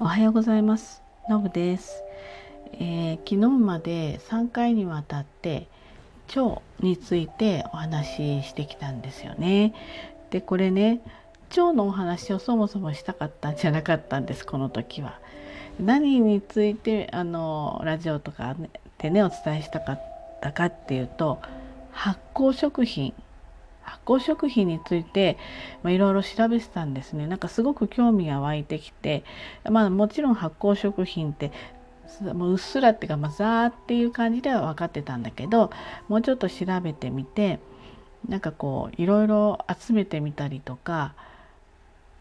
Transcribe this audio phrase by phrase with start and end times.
[0.00, 1.02] おはようございます。
[1.28, 2.04] のぶです、
[2.74, 5.66] えー、昨日まで3回にわたって
[6.36, 9.74] 腸についてお話ししてきたんですよね。
[10.30, 11.00] でこれね
[11.50, 15.18] 腸のお話をそもそもしたかったんじゃなかったんですこの時は。
[15.80, 18.54] 何についてあのラジオとか
[18.98, 20.02] でねお伝えしたかっ
[20.40, 21.40] たかっていうと
[21.90, 23.14] 発酵食品
[23.88, 25.38] 発酵食品について
[25.84, 27.26] いろいろ調べてたんですね。
[27.26, 29.24] なんかすごく興味が湧いてきて
[29.68, 31.52] まあもちろん発酵食品って
[32.34, 35.70] もううっすらっていうか、まあ、ザーっていう感じでは分かってたんだけど
[36.08, 37.60] もうちょっと調べてみて
[38.28, 41.14] なんかこういろいろ集めてみたりとか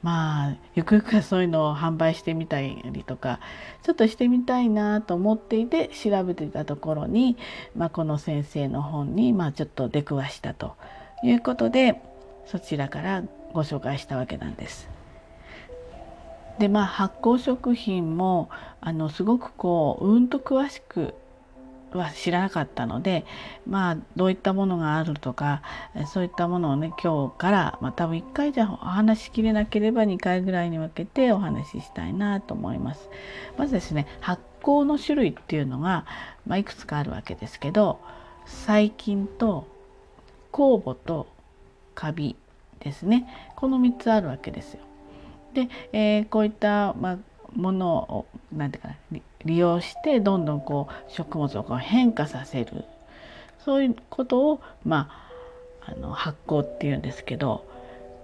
[0.03, 3.39] まあゆくゆくはそういうのを販売してみたりとか
[3.83, 7.37] ちょっとしてみたいなと思っていて調べてたところに、
[7.75, 10.75] まあ、この先生の本に、まあ、ちょっと出くわしたと。
[11.23, 12.01] いうことで
[12.45, 14.89] そちらからご紹介したわけなんです。
[16.59, 18.49] でまあ発酵食品も
[18.81, 21.13] あのすごくこううんと詳しく
[21.93, 23.25] は知らなかったので
[23.65, 25.61] まあどういったものがあるとか
[26.07, 33.09] そういったものをね今日から、まあ、多分1回じゃお話しきれなければ2回ぐらいに分けてお話ししたいなと思います。
[33.57, 36.05] まずですね発酵の種類っていうのが、
[36.45, 37.99] まあ、いくつかあるわけですけど
[38.45, 39.67] 細菌と
[40.57, 41.27] 酵母と
[41.93, 42.35] カビ
[42.79, 43.27] ですね。
[43.55, 44.79] この3つあるわけですよ。
[45.53, 47.17] で、えー、こういった、まあ、
[47.55, 52.85] ものを何て言うかな利用してどんどんこう食物をこう変化させる。
[53.59, 55.09] そういうことを、ま
[55.85, 57.65] あ、あの発酵っていうんですけど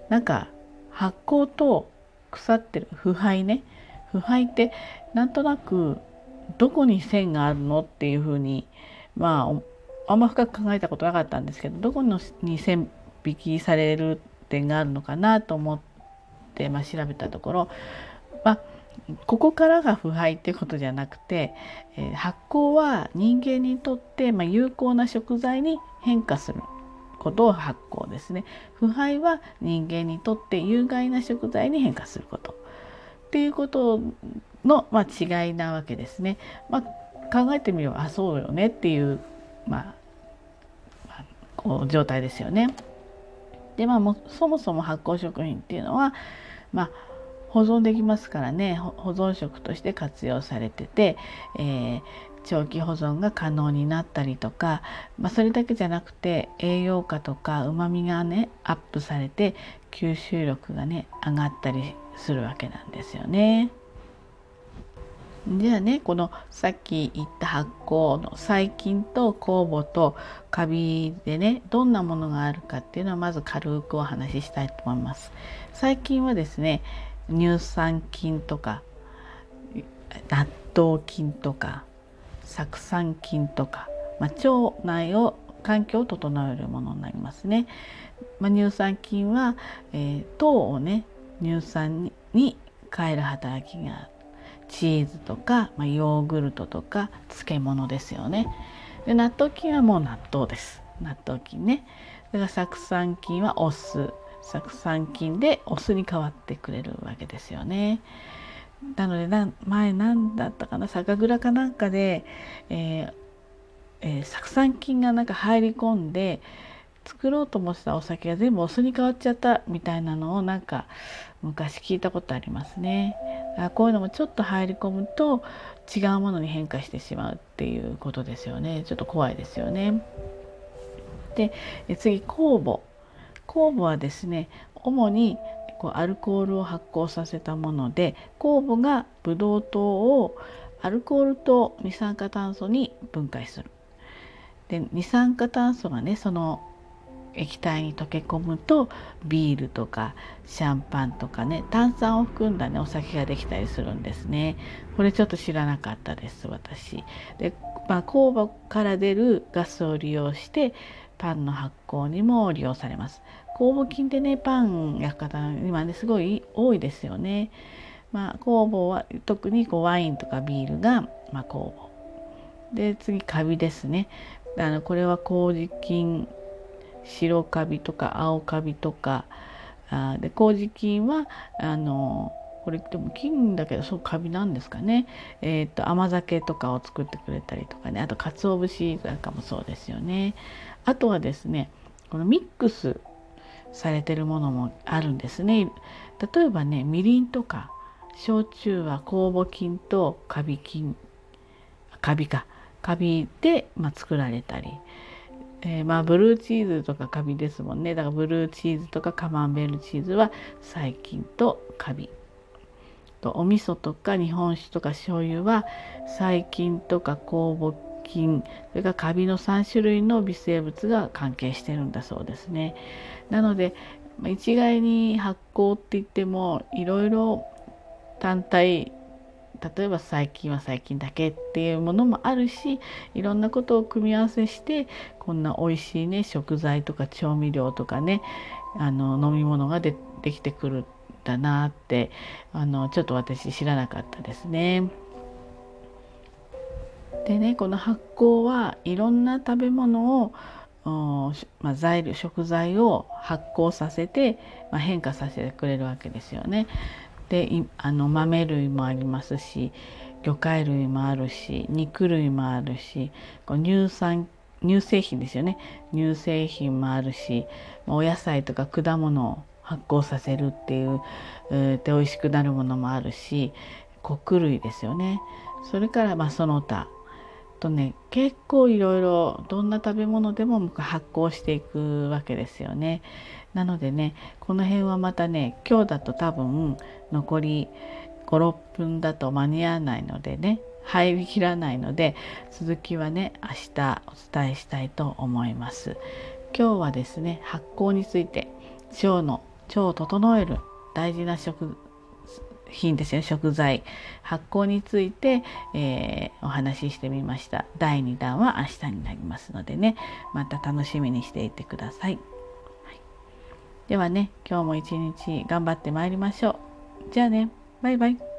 [0.08, 0.48] なんか
[0.90, 1.88] 発酵と
[2.30, 3.62] 腐ってる腐敗ね。
[4.10, 4.72] 腐敗って
[5.12, 5.98] なんとなく
[6.58, 8.66] どこに線があるのっていうふうに
[9.16, 9.73] まあ
[10.06, 12.90] あんま深く考えたことなかったんですけどどこのに線
[13.24, 15.80] 引きされる点があるのかなと思っ
[16.54, 17.68] て、まあ、調べたところ、
[18.44, 18.60] まあ、
[19.26, 21.54] ここからが腐敗ってことじゃなくて、
[21.96, 26.60] えー、発酵は人間にとって、まあ、有効な食材に変化する
[27.18, 28.44] ことを発酵ですね。
[28.74, 34.00] 腐敗は人間にとって有害な食材に変化することっていうこと
[34.64, 36.36] の、まあ、違いなわけですね。
[36.68, 36.82] まあ、
[37.32, 39.18] 考えてみればあそうよねっていう
[39.66, 39.94] まあ、
[41.08, 41.24] まあ、
[41.56, 42.74] こう状態ですよね。
[43.76, 46.14] でまあもそもそも発酵食品っていうのは、
[46.72, 46.90] まあ、
[47.48, 51.16] 保存できますからね保存食として活用されてて、
[51.58, 52.02] えー、
[52.44, 54.82] 長期保存が可能になったりとか、
[55.18, 59.54] まあ、それだけじゃなくて栄養価とかうまみがねアップされて
[59.90, 63.70] 吸収力がね上がったりするわけなんですよね。
[65.46, 70.16] じゃあねこのさっき言った発酵の細菌と酵母と
[70.50, 75.32] カビでねどんなものがあるかっていうのはまず軽くお話ししたいと思います。
[75.74, 76.82] 細菌はですね
[77.28, 78.82] 乳酸菌とか
[80.30, 81.84] 納豆菌とか
[82.44, 83.88] 酢酸菌とか、
[84.20, 87.66] まあ、腸内を環境を整えるものになりますね。
[88.38, 89.56] まあ、乳酸菌は、
[89.92, 91.04] えー、糖をね
[91.42, 92.56] 乳酸に
[92.94, 94.13] 変える働きがある。
[94.68, 98.46] チーズとか、まあ、ヨーグルトとか漬物ですよね。
[99.06, 100.82] で納豆菌はもう納豆です。
[101.00, 101.86] 納豆菌ね。
[102.32, 108.00] だから酢酸菌はお酢酢酸菌でお酢に変わってくれるわけですよね。
[108.96, 109.26] なので
[109.66, 110.88] 前何だったかな？
[110.88, 112.24] 酒蔵かなんかで、
[112.68, 113.12] えー
[114.02, 116.42] えー、酢酸菌がなんか入り込んで
[117.06, 120.86] 作ろうと思ってたお酒が全部お酢に変わっちゃったみたいなのをなんか
[121.42, 123.16] 昔聞いたことありますね。
[123.74, 125.42] こういうのもちょっと入り込むと
[125.94, 128.84] 違うものに変化してしまうっていうことですよね。
[128.86, 130.02] ちょっと怖いですよね。
[131.36, 131.52] で
[131.96, 132.80] 次酵母。
[133.46, 135.38] 酵母はですね主に
[135.78, 140.36] こうアルコールを発酵させたもので酵母がブドウ糖を
[140.80, 143.70] アルコールと二酸化炭素に分解する。
[144.68, 146.62] で二酸化炭素がねその
[147.36, 148.88] 液体に溶け込むと
[149.24, 150.14] ビールとか
[150.46, 154.56] シャンパンとかね炭酸を含んだねお酒ができたりするんですね。
[154.96, 157.04] これちょっと知らなかったです私。
[157.38, 157.52] で、
[157.88, 160.74] まあ、酵母から出るガスを利用して
[161.18, 163.22] パンの発酵にも利用されます。
[163.58, 167.50] 酵母菌でねパン焼く方今ねすごい多いですよね。
[168.12, 171.02] まあ酵母は特にこうワインとかビールが、
[171.32, 171.88] まあ、酵母。
[172.72, 174.08] で次カビですね。
[174.58, 176.28] あのこれは麹菌
[177.04, 179.24] 白カビとか青カビとか
[179.90, 181.26] あで麹菌は
[181.60, 182.32] あの
[182.64, 185.06] これでも菌だけどそうカビなんですかね、
[185.42, 188.00] えーと、甘酒とかを作ってくれたりとかね。
[188.00, 190.34] あと鰹節なんかもそうですよね。
[190.86, 191.70] あとはですね
[192.08, 192.98] このミックス
[193.72, 195.70] されてるものもあるんですね。
[196.34, 197.70] 例えばねみりんとか
[198.16, 200.96] 焼酎は酵母菌とカビ菌
[202.00, 202.46] カビか。
[202.84, 204.68] カビで、まあ、作られたり、
[205.64, 207.94] えー、まあブルーチーズとかカビですもんね。
[207.94, 210.30] だからブルーチーズとかカマンベールチーズは
[210.60, 212.10] 細菌とカビ。
[213.20, 215.64] とお味噌とか日本酒とか醤油は
[216.18, 217.74] 細菌とか酵母
[218.04, 222.74] 菌それからカビの3種類の微生物が関係してるんだそうですね。
[223.30, 223.74] なので
[224.26, 227.46] 一概に発酵って言ってもいろいろ
[228.20, 228.92] 単体
[229.76, 232.80] 例えば細菌は細菌だけっていうものもあるし
[233.14, 234.86] いろんなことを組み合わせして
[235.18, 238.20] こんな美味しいね食材とか調味料とかね
[238.76, 240.84] あの飲み物がでできてくるん
[241.24, 242.10] だなって
[242.52, 244.84] あのちょっと私知らなかったですね。
[247.26, 250.34] でねこの発酵はいろんな食べ物を
[250.84, 254.38] まあ、材料食材を発酵させて、
[254.70, 256.66] まあ、変化させてくれるわけですよね。
[257.28, 259.72] であの豆類もありますし
[260.22, 263.10] 魚介類もあるし肉類もあるし
[263.46, 264.28] こう乳酸
[264.62, 265.58] 乳製品ですよね。
[265.92, 267.44] 乳製品もあるし
[267.86, 271.00] お野菜とか果物を発酵させるっていう、う、
[271.50, 273.52] で美味しくなるものもあるし
[274.02, 275.20] 穀類ですよね。
[275.70, 276.88] それからまあその他。
[277.64, 283.00] とね結構いろいろどんな食べ物でも発酵していくわけですよね。
[283.54, 286.76] なのでねこの辺はまたね今日だと多分
[287.10, 287.68] 残り
[288.26, 292.14] 56分だと間に合わないのでね入りきらないので
[292.50, 295.96] 続きはね明日お伝えしたいと思います。
[296.56, 298.48] 今日はですね発酵について
[299.02, 300.58] 腸の腸を整える
[300.94, 301.78] 大事な食
[302.70, 303.82] 品ですね食材。
[304.22, 305.42] 発酵について、
[305.74, 307.64] えー、お話ししてみました。
[307.78, 309.96] 第2弾は明日になりますのでね。
[310.32, 312.18] また楽しみにしていてください、
[312.84, 313.00] はい、
[313.88, 316.58] ではね今日も一日頑張ってまいりましょ
[317.10, 317.12] う。
[317.12, 317.50] じゃあね。
[317.82, 318.33] バイバイ。